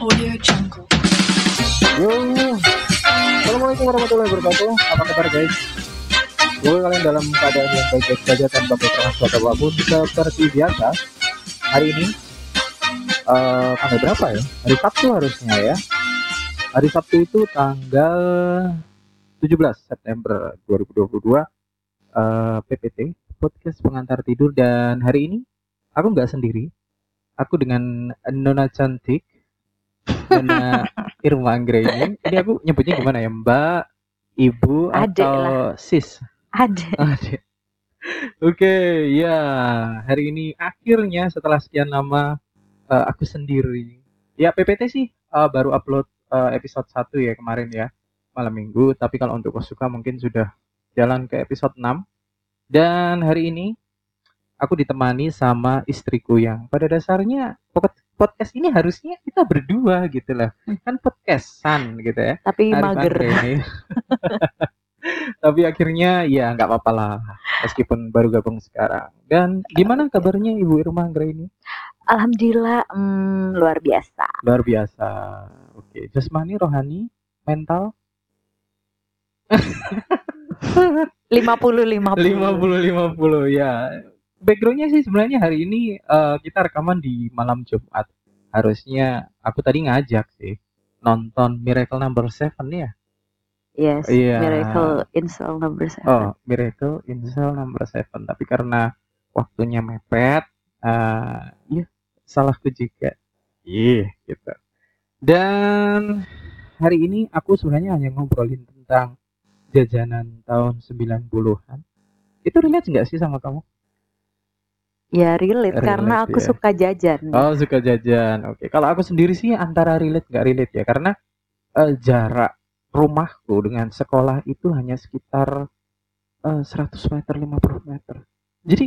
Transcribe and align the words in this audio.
Audio 0.00 0.32
Jungle. 0.40 0.88
Yo, 2.00 2.08
Assalamualaikum 3.44 3.84
warahmatullahi 3.84 4.28
wabarakatuh. 4.32 4.70
Apa 4.96 5.02
kabar 5.12 5.26
guys? 5.28 5.52
Semoga 6.56 6.78
kalian 6.88 7.02
dalam 7.04 7.24
keadaan 7.28 7.68
yang 7.68 7.88
baik-baik 7.92 8.20
saja 8.24 8.46
tanpa 8.48 8.74
kekurangan 8.80 9.14
suatu 9.20 9.36
apa 9.44 9.52
pun. 9.60 9.72
Seperti 9.76 10.42
biasa, 10.56 10.88
hari 11.68 11.86
ini 11.92 12.06
eh 13.28 13.72
tanggal 13.76 13.98
berapa 14.00 14.26
ya? 14.32 14.42
Hari 14.64 14.76
Sabtu 14.80 15.06
harusnya 15.12 15.56
ya. 15.60 15.76
Hari 16.72 16.88
Sabtu 16.88 17.16
itu 17.20 17.38
tanggal 17.52 18.20
17 19.44 19.52
September 19.84 20.56
2022. 20.64 21.44
eh 22.16 22.58
PPT 22.64 22.98
podcast 23.36 23.78
pengantar 23.84 24.24
tidur 24.24 24.56
dan 24.56 25.04
hari 25.04 25.28
ini 25.28 25.38
aku 25.92 26.08
nggak 26.16 26.32
sendiri. 26.32 26.72
Aku 27.36 27.56
dengan 27.56 28.12
Nona 28.32 28.68
cantik, 28.68 29.24
Nona 30.30 30.86
Irma 31.26 31.50
Anggreni. 31.56 32.16
Ini 32.22 32.36
aku 32.40 32.62
nyebutnya 32.64 32.94
gimana 32.98 33.18
ya? 33.20 33.30
Mbak, 33.30 33.82
Ibu, 34.40 34.94
Adek 34.94 35.20
atau 35.20 35.34
Sis? 35.76 36.18
Ada. 36.50 36.88
Adek. 36.96 37.40
Oke, 38.40 38.74
ya. 39.12 39.38
Hari 40.08 40.32
ini 40.32 40.44
akhirnya 40.56 41.28
setelah 41.28 41.60
sekian 41.60 41.92
lama 41.92 42.40
eh, 42.88 43.04
aku 43.10 43.28
sendiri. 43.28 44.00
Ya, 44.40 44.50
PPT 44.56 44.88
sih 44.88 45.06
eh, 45.12 45.48
baru 45.52 45.76
upload 45.76 46.08
eh, 46.32 46.50
episode 46.56 46.88
1 46.88 47.20
ya 47.20 47.32
kemarin 47.36 47.68
ya. 47.68 47.86
Malam 48.32 48.56
minggu, 48.56 48.96
tapi 48.96 49.18
kalau 49.20 49.36
untuk 49.36 49.52
suka 49.60 49.90
mungkin 49.90 50.16
sudah 50.16 50.54
jalan 50.96 51.28
ke 51.28 51.42
episode 51.44 51.76
6. 51.76 51.84
Dan 52.70 53.20
hari 53.26 53.50
ini 53.52 53.74
aku 54.56 54.78
ditemani 54.78 55.28
sama 55.28 55.82
istriku 55.84 56.38
yang 56.40 56.70
pada 56.72 56.88
dasarnya 56.88 57.58
pod- 57.74 57.99
podcast 58.20 58.52
ini 58.52 58.68
harusnya 58.68 59.16
kita 59.24 59.48
berdua 59.48 60.04
gitu 60.12 60.36
lah. 60.36 60.52
Kan 60.84 61.00
podcastan 61.00 61.96
gitu 62.04 62.20
ya. 62.20 62.36
Tapi 62.44 62.76
Arif 62.76 62.84
mager. 62.84 63.14
Tapi 65.40 65.64
akhirnya 65.64 66.28
ya 66.28 66.52
nggak 66.52 66.68
apa-apa 66.68 66.90
lah, 66.92 67.14
meskipun 67.64 68.12
baru 68.12 68.28
gabung 68.28 68.60
sekarang. 68.60 69.08
Dan 69.24 69.64
gimana 69.72 70.12
kabarnya 70.12 70.52
Ibu 70.60 70.84
Irma 70.84 71.08
Anggreni? 71.08 71.48
Alhamdulillah 72.04 72.84
mm, 72.92 73.56
luar 73.56 73.80
biasa. 73.80 74.44
Luar 74.44 74.60
biasa. 74.60 75.08
Oke, 75.80 76.12
jasmani, 76.12 76.60
rohani, 76.60 77.08
mental 77.48 77.96
50 79.50 81.30
50. 81.30 82.20
50 82.20 83.16
50 83.16 83.50
ya. 83.50 83.72
Backgroundnya 84.40 84.88
sih 84.88 85.04
sebenarnya 85.04 85.38
hari 85.42 85.68
ini 85.68 86.00
eh, 86.00 86.36
kita 86.40 86.70
rekaman 86.70 87.02
di 87.02 87.28
malam 87.34 87.66
Jumat. 87.66 88.08
Harusnya 88.50 89.30
aku 89.40 89.62
tadi 89.62 89.86
ngajak 89.86 90.26
sih 90.36 90.58
nonton 91.00 91.62
Miracle 91.62 92.02
Number 92.02 92.28
Seven 92.28 92.66
ya. 92.70 92.90
Yes. 93.78 94.10
Iya. 94.10 94.42
Miracle 94.42 95.06
in 95.14 95.26
Cell 95.30 95.56
number 95.56 95.86
7. 95.88 96.04
Oh, 96.04 96.34
Miracle 96.44 97.00
in 97.06 97.24
Cell 97.30 97.54
Number 97.54 97.86
Seven. 97.86 98.26
Tapi 98.26 98.42
karena 98.44 98.92
waktunya 99.30 99.80
mepet, 99.80 100.44
eh 100.82 101.44
iya 101.70 101.84
salahku 102.26 102.68
juga. 102.74 103.14
Iya, 103.62 104.10
gitu. 104.26 104.52
Dan 105.22 106.26
hari 106.80 106.98
ini 107.06 107.28
aku 107.30 107.54
sebenarnya 107.54 107.96
hanya 107.96 108.10
ngobrolin 108.10 108.66
tentang 108.66 109.16
jajanan 109.70 110.42
tahun 110.44 110.82
90-an. 110.82 111.78
Itu 112.42 112.56
relate 112.58 112.90
nggak 112.90 113.06
sih 113.06 113.20
sama 113.20 113.38
kamu? 113.38 113.62
Ya 115.10 115.34
relate, 115.34 115.74
Relate, 115.74 115.82
karena 115.82 116.14
aku 116.22 116.38
ya. 116.38 116.46
suka 116.46 116.68
jajan. 116.70 117.20
Oh, 117.34 117.50
suka 117.58 117.82
jajan. 117.82 118.38
Oke. 118.54 118.70
Kalau 118.70 118.86
aku 118.86 119.02
sendiri 119.02 119.34
sih 119.34 119.50
antara 119.58 119.98
relate 119.98 120.30
nggak 120.30 120.46
relate 120.46 120.72
ya, 120.74 120.84
karena 120.86 121.10
eh, 121.74 121.92
jarak 121.98 122.54
rumahku 122.94 123.54
dengan 123.66 123.90
sekolah 123.90 124.46
itu 124.46 124.70
hanya 124.70 124.94
sekitar 124.94 125.66
eh, 126.46 126.62
100 126.62 127.14
meter, 127.14 127.34
50 127.34 127.90
meter. 127.90 128.16
Jadi 128.62 128.86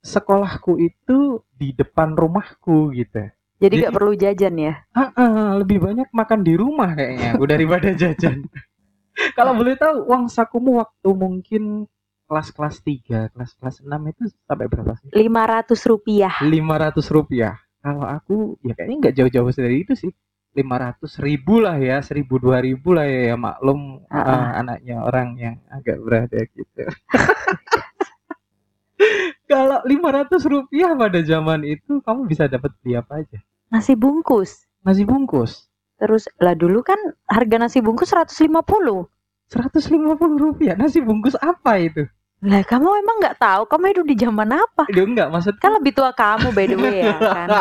sekolahku 0.00 0.80
itu 0.80 1.44
di 1.52 1.76
depan 1.76 2.16
rumahku 2.16 2.90
gitu. 2.96 3.28
Jadi 3.60 3.74
jadi- 3.76 3.84
gak 3.86 3.94
perlu 3.94 4.12
jajan 4.16 4.54
ya. 4.56 4.74
Ah, 4.96 5.12
ah, 5.14 5.50
lebih 5.60 5.78
banyak 5.84 6.08
makan 6.10 6.40
di 6.40 6.56
rumah 6.56 6.96
kayaknya 6.96 7.36
aku 7.36 7.44
daripada 7.44 7.88
jajan. 8.02 8.48
Kalau 9.36 9.52
boleh 9.52 9.76
tahu 9.76 10.08
uang 10.08 10.32
sakumu 10.32 10.80
waktu 10.80 11.08
mungkin 11.12 11.62
kelas-kelas 12.30 12.86
3, 12.86 13.34
kelas-kelas 13.34 13.82
6 13.82 14.12
itu 14.14 14.30
sampai 14.46 14.70
berapa 14.70 14.94
sih? 15.02 15.10
500 15.10 15.90
rupiah. 15.90 16.34
500 16.38 17.02
rupiah. 17.10 17.58
Kalau 17.82 18.06
aku 18.06 18.54
ya 18.62 18.78
kayaknya 18.78 18.96
nggak 19.02 19.14
jauh-jauh 19.18 19.50
dari 19.50 19.82
itu 19.82 19.98
sih. 19.98 20.14
500 20.54 21.26
ribu 21.26 21.58
lah 21.62 21.78
ya, 21.78 22.02
1000 22.02 22.26
2000 22.26 22.94
lah 22.94 23.06
ya, 23.06 23.20
ya 23.34 23.36
maklum 23.38 24.02
Ah, 24.10 24.18
ah, 24.22 24.46
anaknya 24.62 25.02
orang 25.02 25.38
yang 25.38 25.56
agak 25.70 25.98
berada 26.02 26.38
gitu. 26.42 26.86
Kalau 29.50 29.82
500 29.82 30.46
rupiah 30.46 30.94
pada 30.94 31.18
zaman 31.26 31.66
itu 31.66 31.98
kamu 32.02 32.30
bisa 32.30 32.46
dapat 32.46 32.70
beli 32.82 32.94
apa 32.94 33.26
aja? 33.26 33.38
Nasi 33.74 33.98
bungkus. 33.98 34.62
Nasi 34.86 35.02
bungkus. 35.02 35.66
Terus 35.98 36.30
lah 36.38 36.54
dulu 36.54 36.86
kan 36.86 36.98
harga 37.26 37.58
nasi 37.58 37.82
bungkus 37.82 38.14
150. 38.14 38.46
150 39.50 39.90
rupiah 40.38 40.78
nasi 40.78 41.02
bungkus 41.02 41.34
apa 41.42 41.82
itu? 41.82 42.06
Lah 42.40 42.62
kamu 42.64 42.88
emang 43.04 43.16
nggak 43.20 43.36
tahu 43.36 43.62
kamu 43.68 43.84
hidup 43.92 44.06
di 44.08 44.16
zaman 44.16 44.48
apa? 44.48 44.88
Itu 44.88 45.04
enggak 45.04 45.28
maksud 45.28 45.54
Kan 45.60 45.76
lebih 45.76 45.92
tua 45.92 46.10
kamu 46.12 46.48
by 46.50 46.64
the 46.64 46.76
way 46.76 46.96
ya 47.04 47.16
kan. 47.20 47.48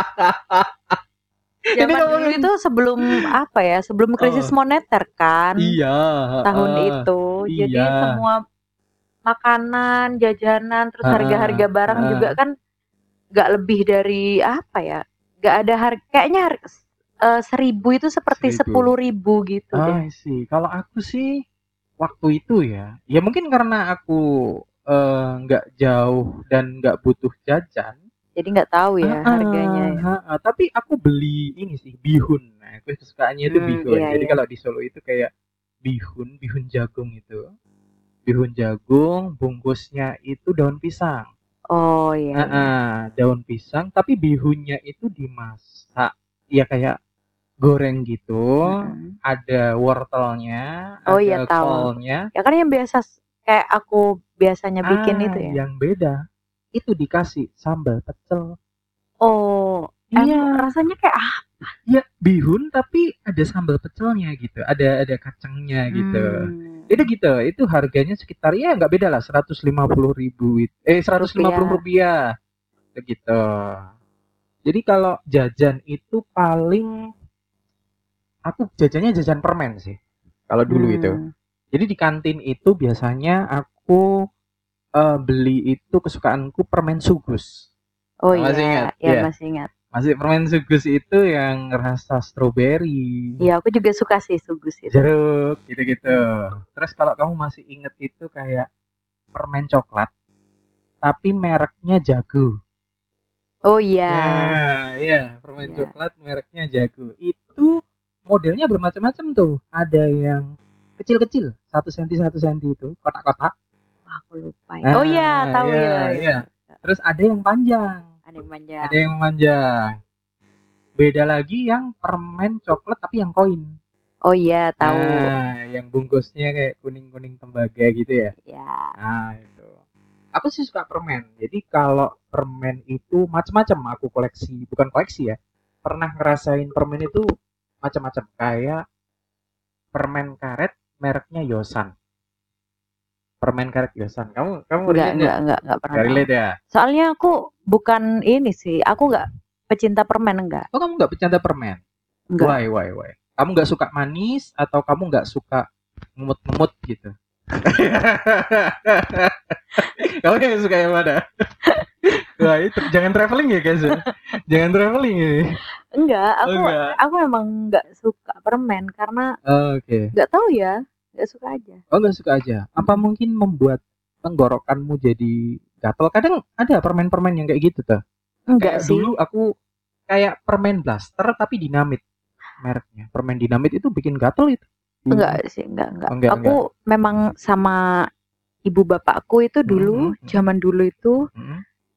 Ini 1.59 1.75
Zaman 1.85 1.99
dulu 1.99 2.07
ngomongin- 2.15 2.39
itu 2.39 2.51
sebelum 2.57 2.99
apa 3.27 3.59
ya? 3.59 3.77
Sebelum 3.83 4.15
krisis 4.15 4.47
Oh. 4.47 4.55
moneter 4.55 5.03
kan. 5.13 5.59
iya 5.59 5.99
tahun 6.41 6.71
ah, 6.71 6.87
itu. 6.87 7.23
Jadi 7.51 7.75
iya. 7.75 7.87
semua 7.99 8.33
makanan, 9.19 10.17
jajanan, 10.17 10.87
terus 10.89 11.03
Ah, 11.03 11.13
harga-harga 11.19 11.65
barang 11.67 11.99
ah. 11.99 12.07
juga 12.15 12.27
kan 12.33 12.49
nggak 13.29 13.49
lebih 13.59 13.79
dari 13.83 14.39
apa 14.39 14.79
ya? 14.79 14.99
Nggak 15.43 15.55
ada 15.59 15.75
harga 15.75 16.03
kayaknya 16.09 16.41
eh, 17.19 17.41
seribu 17.43 17.91
itu 17.91 18.07
seperti 18.07 18.55
sepuluh 18.55 18.95
ribu 18.95 19.43
gitu 19.43 19.75
Ah 19.75 20.07
sih, 20.07 20.47
kalau 20.47 20.71
aku 20.71 21.03
sih 21.03 21.43
waktu 22.01 22.27
itu 22.39 22.55
ya, 22.75 22.85
ya 23.13 23.19
mungkin 23.25 23.45
karena 23.53 23.77
aku 23.93 24.21
eh, 24.93 25.31
nggak 25.45 25.65
jauh 25.81 26.27
dan 26.51 26.63
nggak 26.79 26.97
butuh 27.03 27.33
jajan. 27.47 27.95
Jadi 28.35 28.47
nggak 28.55 28.71
tahu 28.77 28.93
ya 29.03 29.19
Ah, 29.27 29.35
harganya. 29.35 29.83
ya. 29.99 30.11
ah, 30.31 30.39
tapi 30.47 30.63
aku 30.79 30.93
beli 31.05 31.51
ini 31.61 31.75
sih 31.83 31.93
bihun. 32.05 32.43
Nah, 32.61 32.71
aku 32.79 32.87
kesukaannya 33.01 33.45
itu 33.51 33.59
Hmm, 33.59 33.67
bihun. 33.69 33.99
iya, 33.99 34.07
Jadi 34.11 34.23
iya. 34.23 34.29
kalau 34.31 34.45
di 34.51 34.57
Solo 34.61 34.79
itu 34.89 34.99
kayak 35.09 35.31
bihun, 35.85 36.29
bihun 36.41 36.63
jagung 36.73 37.11
itu. 37.21 37.39
Bihun 38.25 38.51
jagung, 38.59 39.23
bungkusnya 39.39 40.07
itu 40.23 40.49
daun 40.57 40.77
pisang. 40.83 41.27
Oh 41.69 42.13
iya. 42.15 42.35
Ah, 42.41 42.45
ah, 42.61 42.95
daun 43.17 43.41
pisang, 43.49 43.85
tapi 43.97 44.13
bihunnya 44.23 44.77
itu 44.91 45.05
dimasak. 45.09 46.13
Ya 46.49 46.63
kayak 46.71 46.95
goreng 47.59 48.07
gitu. 48.07 48.63
Mm-mm. 48.63 49.19
Ada 49.19 49.75
wortelnya, 49.75 50.97
Oh, 51.05 51.19
ada 51.19 51.23
iya, 51.23 51.37
tahu. 51.43 51.67
kolnya. 51.93 52.19
Ya 52.31 52.41
kan 52.41 52.53
yang 52.55 52.71
biasa 52.71 53.03
kayak 53.43 53.67
aku 53.67 54.23
biasanya 54.39 54.81
bikin 54.87 55.19
Ah, 55.19 55.25
itu 55.27 55.37
ya. 55.43 55.51
Yang 55.65 55.71
beda 55.77 56.13
itu 56.71 56.91
dikasih 56.95 57.51
sambal 57.57 57.99
pecel. 58.05 58.55
Oh, 59.19 59.91
Iya, 60.09 60.57
rasanya 60.57 60.97
kayak 60.97 61.17
ah. 61.21 61.35
ya 61.85 62.01
bihun 62.17 62.73
tapi 62.73 63.13
ada 63.21 63.43
sambal 63.45 63.77
pecelnya 63.77 64.33
gitu, 64.33 64.65
ada 64.65 65.05
ada 65.05 65.15
kacangnya 65.21 65.85
gitu. 65.93 66.25
hmm. 66.49 66.89
Itu 66.89 67.01
gitu, 67.05 67.33
itu 67.45 67.61
harganya 67.69 68.17
sekitar 68.17 68.57
ya 68.57 68.73
nggak 68.73 68.89
beda 68.89 69.07
lah 69.13 69.21
150 69.21 70.09
ribu, 70.17 70.65
eh 70.81 70.97
150 71.05 71.69
rupiah, 71.77 72.33
gitu. 72.97 73.43
Jadi 74.65 74.79
kalau 74.81 75.21
jajan 75.29 75.79
itu 75.85 76.25
paling 76.33 77.13
aku 78.41 78.69
jajannya 78.79 79.11
jajan 79.15 79.39
permen 79.43 79.77
sih, 79.79 79.97
kalau 80.47 80.63
dulu 80.63 80.87
itu. 80.91 81.11
Hmm. 81.11 81.31
Jadi 81.69 81.83
di 81.85 81.95
kantin 81.95 82.37
itu 82.41 82.73
biasanya 82.73 83.45
aku 83.45 84.25
eh, 84.95 85.17
beli 85.21 85.77
itu 85.77 85.95
kesukaanku 86.01 86.65
permen 86.65 86.97
sugus. 86.99 87.69
Oh 88.19 88.35
Masih 88.35 88.59
iya, 88.59 88.67
ingat? 88.67 88.93
ya 88.99 89.11
Iya. 89.15 89.21
masih 89.29 89.45
ingat. 89.47 89.69
Masih 89.89 90.13
permen 90.19 90.45
sugus 90.45 90.83
itu 90.85 91.17
yang 91.25 91.73
rasa 91.73 92.21
stroberi, 92.21 93.33
Iya, 93.41 93.57
aku 93.57 93.73
juga 93.73 93.89
suka 93.89 94.21
sih 94.21 94.37
sugus 94.37 94.77
itu. 94.85 94.93
jeruk, 94.93 95.57
gitu-gitu. 95.65 96.13
Terus 96.77 96.91
kalau 96.93 97.17
kamu 97.17 97.33
masih 97.33 97.65
inget 97.65 97.93
itu 97.97 98.29
kayak 98.29 98.69
permen 99.33 99.65
coklat, 99.65 100.13
tapi 101.01 101.33
mereknya 101.33 101.97
jago. 102.01 102.61
Oh 103.65 103.81
iya. 103.81 104.13
Ya, 104.13 104.77
iya, 105.01 105.21
permen 105.41 105.73
Iya. 105.73 105.77
coklat 105.89 106.11
mereknya 106.21 106.63
jago. 106.69 107.17
Itu 107.17 107.81
modelnya 108.29 108.69
bermacam-macam 108.69 109.25
tuh. 109.33 109.57
Ada 109.73 110.05
yang 110.05 110.53
kecil-kecil, 111.01 111.57
satu 111.65 111.89
senti 111.89 112.21
satu 112.21 112.37
senti 112.37 112.69
itu, 112.69 112.93
kotak-kotak. 113.01 113.57
Aku 114.05 114.37
lupa. 114.37 114.73
ya. 114.77 114.93
oh 114.93 115.05
iya, 115.05 115.31
tahu 115.49 115.67
iya, 115.73 115.81
ya. 115.81 116.05
iya. 116.13 116.37
Terus 116.79 116.99
ada 117.01 117.21
yang 117.21 117.41
panjang, 117.41 118.05
Ada 118.25 118.37
yang 118.37 118.49
manja. 118.49 118.77
ada 118.85 118.95
yang 118.95 119.11
memanjang. 119.17 119.91
beda 120.99 121.23
lagi 121.23 121.63
yang 121.71 121.95
permen 121.95 122.59
coklat 122.59 122.99
tapi 122.99 123.23
yang 123.23 123.31
koin. 123.31 123.79
Oh 124.19 124.35
iya, 124.35 124.75
tahu. 124.75 124.99
Nah, 124.99 125.63
yang 125.71 125.87
bungkusnya 125.87 126.51
kayak 126.51 126.73
kuning-kuning 126.83 127.39
tembaga 127.39 127.85
gitu 127.87 128.11
ya. 128.11 128.35
Ya. 128.43 128.91
Nah, 128.99 129.31
itu. 129.39 129.63
Aku 130.35 130.51
sih 130.51 130.67
suka 130.67 130.83
permen. 130.83 131.23
Jadi 131.39 131.63
kalau 131.71 132.19
permen 132.27 132.83
itu 132.83 133.23
macam-macam 133.31 133.95
aku 133.95 134.11
koleksi, 134.11 134.67
bukan 134.67 134.91
koleksi 134.91 135.31
ya. 135.31 135.39
Pernah 135.79 136.11
ngerasain 136.19 136.67
permen 136.75 137.07
itu 137.07 137.23
macam-macam 137.79 138.23
kayak 138.35 138.83
permen 139.89 140.27
karet 140.37 140.73
mereknya 140.99 141.41
Yosan. 141.43 141.95
Permen 143.39 143.71
karet 143.71 143.95
Yosan. 143.95 144.35
Kamu 144.35 144.67
kamu 144.67 144.83
Enggak, 144.91 145.11
enggak, 145.15 145.35
enggak, 145.39 145.59
enggak 145.63 145.79
pernah. 145.79 146.03
Relate 146.03 146.31
ya? 146.31 146.49
Soalnya 146.67 147.05
aku 147.15 147.31
bukan 147.63 148.19
ini 148.21 148.51
sih, 148.51 148.83
aku 148.83 149.09
enggak 149.09 149.27
pecinta 149.69 150.03
permen 150.03 150.49
enggak. 150.49 150.67
Oh, 150.75 150.79
kamu 150.81 150.99
nggak 150.99 151.11
bercanda 151.13 151.39
permen? 151.39 151.79
Enggak. 152.27 152.47
Why, 152.47 152.67
why, 152.67 152.89
why? 152.91 153.11
Kamu 153.39 153.55
nggak 153.55 153.69
suka 153.71 153.87
manis 153.95 154.51
atau 154.59 154.83
kamu 154.83 155.07
nggak 155.07 155.27
suka 155.29 155.71
ngemut-ngemut 156.19 156.75
gitu? 156.83 157.15
kamu 160.21 160.35
yang 160.37 160.61
suka 160.61 160.77
yang 160.77 160.93
mana? 160.93 161.25
Wah 162.43 162.57
itu 162.63 162.79
jangan 162.95 163.11
traveling 163.11 163.51
ya 163.51 163.59
guys 163.59 163.83
ya. 163.83 163.99
Jangan 164.47 164.71
traveling 164.71 165.17
ini. 165.17 165.43
Enggak, 165.89 166.33
aku 166.37 166.53
Oh, 166.53 166.69
enggak. 166.69 166.91
aku 167.01 167.15
emang 167.17 167.45
enggak 167.69 167.85
suka 167.97 168.33
permen 168.45 168.85
karena 168.93 169.33
Oh, 169.41 169.73
Oke. 169.73 170.13
enggak 170.13 170.29
tahu 170.29 170.47
ya, 170.53 170.85
enggak 171.17 171.29
suka 171.29 171.47
aja. 171.57 171.75
Oh 171.89 171.97
nggak 171.97 172.15
suka 172.15 172.31
aja. 172.37 172.57
Apa 172.77 172.93
mungkin 172.93 173.33
membuat 173.33 173.81
tenggorokanmu 174.21 175.01
jadi 175.01 175.33
gatel? 175.81 176.07
Kadang 176.13 176.45
ada 176.53 176.77
permen-permen 176.77 177.41
yang 177.41 177.47
kayak 177.49 177.73
gitu 177.73 177.81
tuh. 177.81 178.01
Enggak 178.45 178.77
Kayak 178.77 178.85
sih. 178.85 178.89
dulu 178.93 179.11
aku 179.17 179.41
kayak 180.05 180.33
permen 180.45 180.85
blaster 180.85 181.27
tapi 181.33 181.55
dinamit 181.57 182.05
mereknya. 182.61 183.09
Permen 183.09 183.41
dinamit 183.41 183.73
itu 183.73 183.89
bikin 183.89 184.13
gatel 184.13 184.53
itu. 184.53 184.65
Enggak 185.09 185.41
sih, 185.49 185.65
enggak, 185.65 185.89
enggak. 185.89 186.09
Oh, 186.09 186.15
enggak, 186.21 186.31
aku 186.37 186.53
memang 186.85 187.17
sama 187.33 188.05
ibu 188.61 188.85
bapakku 188.85 189.41
itu 189.41 189.65
dulu, 189.65 190.13
Mhm, 190.13 190.21
mhm. 190.21 190.27
zaman 190.29 190.57
dulu 190.61 190.83
itu 190.85 191.13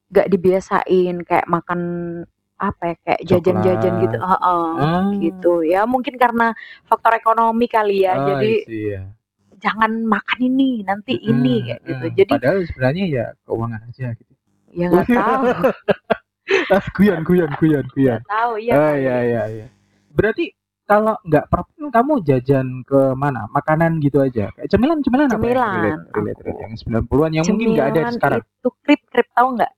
enggak 0.09 0.29
dibiasain 0.33 1.17
kayak 1.29 1.45
makan 1.45 1.81
apa 2.63 2.83
ya, 2.87 2.95
kayak 3.03 3.21
jajan-jajan 3.27 3.93
gitu. 4.07 4.17
Coklat. 4.23 4.39
Heeh. 4.39 4.71
Ah. 4.79 5.11
Gitu. 5.19 5.53
Ya 5.67 5.83
mungkin 5.83 6.15
karena 6.15 6.55
faktor 6.87 7.13
ekonomi 7.19 7.67
kali 7.67 8.07
ya. 8.07 8.15
Oh, 8.15 8.27
jadi 8.31 8.53
iya. 8.71 9.01
jangan 9.59 10.07
makan 10.07 10.39
ini, 10.47 10.87
nanti 10.87 11.19
ini 11.19 11.59
Mm, 11.59 11.67
kayak 11.67 11.81
gitu. 11.83 12.05
Jadi 12.23 12.31
padahal 12.39 12.59
sebenarnya 12.71 13.05
ya 13.11 13.25
keuangan 13.43 13.81
aja 13.83 14.07
gitu. 14.15 14.33
ya 14.73 14.87
nggak 14.89 15.09
tahu, 15.19 15.45
Ah, 16.73 16.85
guyon, 16.97 17.21
guyon, 17.23 17.51
guyon, 17.59 17.87
guyon. 17.95 18.19
nggak 18.21 18.31
tahu 18.31 18.53
ya. 18.63 18.75
oh 18.75 18.95
iya 18.95 19.17
iya 19.25 19.43
iya. 19.49 19.67
Berarti 20.13 20.53
kalau 20.83 21.15
nggak 21.25 21.47
permen 21.49 21.89
kamu 21.89 22.15
jajan 22.27 22.67
ke 22.85 23.01
mana? 23.15 23.47
Makanan 23.49 24.03
gitu 24.03 24.21
aja. 24.21 24.51
Kayak 24.53 24.69
cemilan 24.69 24.99
cemilan 25.01 25.27
apa? 25.31 25.33
yang 25.33 25.41
Cemilan, 25.41 25.73
relate, 25.73 26.03
relate, 26.13 26.41
relate, 26.43 26.61
yang 26.61 26.75
90-an 26.77 27.31
yang 27.33 27.45
mungkin 27.49 27.69
nggak 27.73 27.89
ada 27.89 28.01
Cemilan 28.03 28.15
sekarang. 28.19 28.41
Itu 28.43 28.69
krip-krip 28.83 29.29
tahu 29.33 29.49
nggak? 29.57 29.73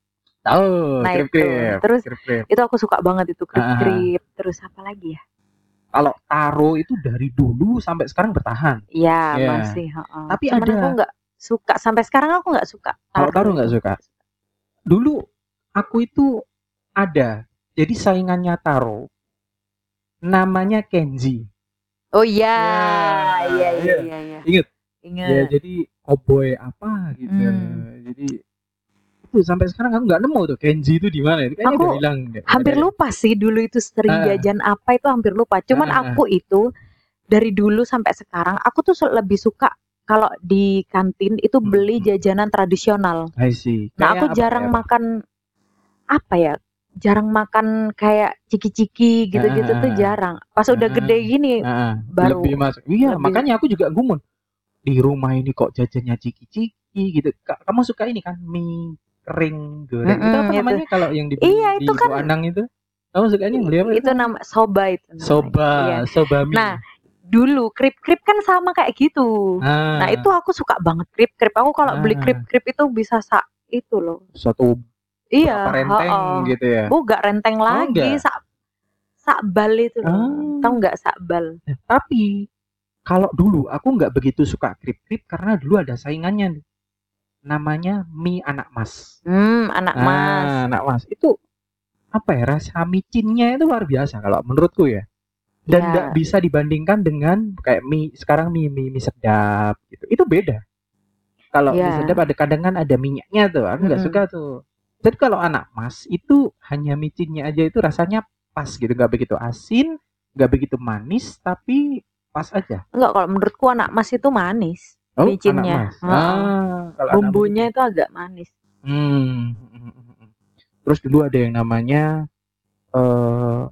Tahu, 0.45 1.01
Nah, 1.01 1.13
krip 1.17 1.27
itu. 1.27 1.41
krip. 1.41 1.79
Terus 1.81 2.01
krip 2.05 2.21
krip. 2.21 2.45
Itu 2.47 2.61
aku 2.61 2.77
suka 2.77 3.01
banget 3.01 3.33
itu 3.33 3.49
krip-krip. 3.49 4.23
Terus 4.37 4.61
apa 4.61 4.85
lagi 4.85 5.17
ya? 5.17 5.23
Kalau 5.89 6.13
taro 6.27 6.75
itu 6.75 6.93
dari 7.01 7.31
dulu 7.31 7.79
sampai 7.79 8.05
sekarang 8.05 8.31
bertahan. 8.31 8.85
Ya 8.91 9.35
Iya. 9.35 9.49
masih. 9.49 9.87
heeh. 9.89 10.27
Tapi 10.29 10.45
Cuman 10.53 10.61
ada- 10.61 10.75
aku 10.75 10.87
nggak 10.95 11.13
suka 11.35 11.75
sampai 11.79 12.03
sekarang 12.05 12.31
aku 12.37 12.53
nggak 12.53 12.69
suka. 12.69 12.93
Kalau 13.09 13.31
taro 13.31 13.49
nggak 13.53 13.73
suka? 13.73 13.93
Dulu 14.83 15.23
aku 15.73 15.97
itu 16.03 16.45
ada. 16.93 17.49
Jadi 17.73 17.95
saingannya 17.95 18.53
taro. 18.59 19.09
Namanya 20.21 20.81
Kenji. 20.81 21.45
Oh 22.11 22.23
iya, 22.23 22.47
Ya, 22.47 23.49
iya, 23.49 23.49
iya, 23.49 23.71
iya. 23.75 23.97
iya, 23.99 24.19
iya. 24.21 24.41
Ingat? 24.45 24.67
Ingat. 25.03 25.29
Ya 25.29 25.41
jadi 25.51 25.75
cowboy 26.01 26.55
apa 26.55 26.91
gitu. 27.15 27.33
Hmm. 27.35 28.07
Jadi 28.07 28.29
itu 29.35 29.45
sampai 29.45 29.67
sekarang 29.67 29.93
aku 29.93 30.05
nggak 30.07 30.23
nemu 30.23 30.41
tuh 30.47 30.57
Kenji 30.57 30.93
itu 30.97 31.09
di 31.09 31.21
mana. 31.21 31.45
Itu 31.45 31.55
Kayaknya 31.57 31.71
Aku 31.71 31.83
udah 31.83 31.97
hilang. 31.99 32.19
hampir 32.47 32.75
lupa 32.75 33.07
sih 33.11 33.35
dulu 33.35 33.59
itu 33.61 33.79
sering 33.79 34.15
Ah. 34.15 34.25
jajan 34.27 34.59
apa 34.59 34.91
itu 34.95 35.07
hampir 35.07 35.33
lupa. 35.33 35.59
Cuman 35.61 35.89
Ah, 35.89 35.95
ah. 35.95 36.03
aku 36.11 36.25
itu 36.27 36.71
dari 37.25 37.51
dulu 37.51 37.83
sampai 37.83 38.13
sekarang 38.13 38.57
aku 38.57 38.79
tuh 38.83 38.95
lebih 39.11 39.37
suka 39.37 39.73
kalau 40.05 40.29
di 40.39 40.85
kantin 40.85 41.35
itu 41.39 41.57
Hmm, 41.57 41.67
beli 41.67 41.97
hmm. 41.97 42.07
jajanan 42.07 42.49
tradisional. 42.49 43.33
I 43.35 43.51
see. 43.51 43.89
Nah, 43.97 44.13
aku 44.13 44.29
apa 44.29 44.35
jarang 44.35 44.67
ya? 44.69 44.73
makan 44.73 45.03
apa 46.07 46.35
ya? 46.37 46.55
Jarang 46.95 47.27
makan 47.27 47.91
kayak 47.93 48.39
ciki-ciki 48.47 49.27
gitu-gitu 49.27 49.67
Ah, 49.69 49.81
tuh 49.81 49.91
ah, 49.91 49.97
jarang. 49.97 50.37
Pas 50.53 50.69
udah 50.69 50.87
Ah, 50.87 50.95
gede 50.95 51.17
gini 51.21 51.53
Ah, 51.61 51.99
baru 52.07 52.39
lebih 52.39 52.55
masuk. 52.55 52.83
Iya, 52.87 53.17
lebih- 53.17 53.23
makanya 53.25 53.53
aku 53.59 53.67
juga 53.67 53.91
gumun. 53.91 54.21
Di 54.79 55.01
rumah 55.01 55.33
ini 55.33 55.51
kok 55.51 55.73
jajannya 55.73 56.15
ciki-ciki 56.15 56.71
gitu. 57.11 57.33
Ka- 57.41 57.59
Kamu 57.59 57.83
suka 57.83 58.05
ini 58.05 58.21
kan 58.21 58.37
mie 58.39 58.95
kering 59.25 59.59
goreng. 59.87 60.09
itu 60.11 60.21
Mm-mm, 60.21 60.35
apa 60.37 60.47
itu. 60.47 60.59
namanya 60.59 60.87
kalau 60.87 61.09
yang 61.11 61.27
di 61.27 61.35
Iya, 61.37 61.71
di 61.75 61.83
itu 61.83 61.93
kan- 61.93 62.13
Anang 62.15 62.43
itu? 62.45 62.63
Kamu 63.11 63.27
sukanya 63.29 63.59
beli 63.61 63.79
apa? 63.79 63.91
itu 63.95 64.11
nama 64.13 64.39
soba 64.43 64.83
itu. 64.91 65.07
namanya. 65.09 65.25
soba, 65.25 65.71
Iya. 65.81 65.99
soba 66.05 66.39
mie. 66.43 66.55
Nah, 66.55 66.73
dulu 67.25 67.65
krip-krip 67.71 68.21
kan 68.21 68.39
sama 68.41 68.71
kayak 68.71 68.93
gitu. 68.93 69.59
Ah, 69.59 69.97
Nah, 69.97 70.09
itu 70.11 70.29
aku 70.29 70.51
suka 70.51 70.77
banget 70.79 71.07
krip-krip. 71.11 71.55
Aku 71.55 71.71
kalau 71.73 71.99
beli 71.99 72.15
Ah. 72.15 72.21
krip-krip 72.21 72.65
itu 72.65 72.83
bisa 72.91 73.19
sa 73.19 73.41
itu 73.67 73.97
loh. 73.97 74.27
satu 74.33 74.77
Iya, 75.27 75.67
renteng 75.69 76.11
heeh. 76.11 76.47
gitu 76.49 76.67
ya. 76.69 76.85
Oh, 76.89 77.01
gak 77.03 77.23
renteng 77.23 77.57
lagi, 77.57 77.97
enggak? 77.97 78.21
sak 78.21 78.37
sakbal 79.17 79.73
itu 79.75 79.99
loh. 79.99 80.11
Ah. 80.11 80.29
Tahu 80.61 80.73
nggak 80.79 80.97
sakbal? 80.97 81.45
Tapi 81.83 82.47
kalau 83.01 83.31
dulu 83.31 83.67
aku 83.67 83.89
nggak 83.91 84.13
begitu 84.13 84.43
suka 84.43 84.75
krip-krip 84.75 85.25
karena 85.25 85.55
dulu 85.55 85.79
ada 85.79 85.95
saingannya 85.95 86.59
nih. 86.59 86.65
Namanya 87.51 87.95
mie 88.11 88.41
anak 88.51 88.69
mas. 88.77 88.93
Hmm, 89.25 89.69
anak 89.79 89.97
Ah, 89.97 90.05
mas. 90.07 90.53
anak 90.69 90.83
mas 90.89 91.03
itu 91.15 91.29
apa 92.19 92.31
ya 92.39 92.45
rasa 92.59 92.79
micinnya 92.95 93.47
itu 93.57 93.65
luar 93.71 93.85
biasa 93.93 94.15
kalau 94.25 94.41
menurutku 94.49 94.85
ya. 94.91 95.03
Dan 95.73 95.83
Ya. 95.83 95.91
nggak 95.93 96.09
bisa 96.19 96.37
dibandingkan 96.47 97.01
dengan 97.09 97.39
kayak 97.67 97.83
mie 97.91 98.13
sekarang 98.23 98.49
mie 98.55 98.69
mie, 98.77 98.91
mie 98.95 99.03
sedap 99.05 99.77
gitu. 99.93 100.05
Itu 100.15 100.25
beda. 100.29 100.59
Kalau 101.55 101.73
mie 101.83 101.93
Ya. 101.93 101.99
sedap 101.99 102.19
ada 102.25 102.35
kadang 102.37 102.63
kan 102.67 102.75
ada 102.77 102.97
minyaknya 102.99 103.45
tuh. 103.55 103.67
Aku 103.73 103.83
nggak 103.89 104.01
Mm-mm. 104.01 104.07
suka 104.07 104.21
tuh. 104.31 104.65
Tapi 105.05 105.17
kalau 105.21 105.39
anak 105.39 105.69
mas 105.77 106.05
itu 106.11 106.51
hanya 106.71 106.95
micinnya 106.99 107.49
aja 107.51 107.63
itu 107.69 107.79
rasanya 107.79 108.25
pas 108.57 108.71
gitu, 108.81 108.91
nggak 108.93 109.13
begitu 109.13 109.35
asin, 109.39 110.01
nggak 110.37 110.51
begitu 110.51 110.77
manis, 110.81 111.37
tapi 111.45 112.03
pas 112.33 112.49
aja. 112.55 112.87
Enggak, 112.95 113.11
kalau 113.15 113.29
menurutku 113.29 113.67
anak 113.75 113.89
mas 113.93 114.09
itu 114.17 114.29
manis. 114.33 114.94
Oh, 115.15 115.31
Micinnya. 115.31 115.95
anak 115.95 115.95
mas. 116.03 116.03
Ah, 116.03 116.91
kalau 116.99 117.11
Bumbunya 117.15 117.71
itu 117.71 117.79
agak 117.79 118.11
manis. 118.11 118.51
Hmm. 118.83 119.55
Terus 120.85 120.99
dulu 121.01 121.25
ada 121.25 121.39
yang 121.39 121.55
namanya 121.55 122.27
eh 122.93 123.63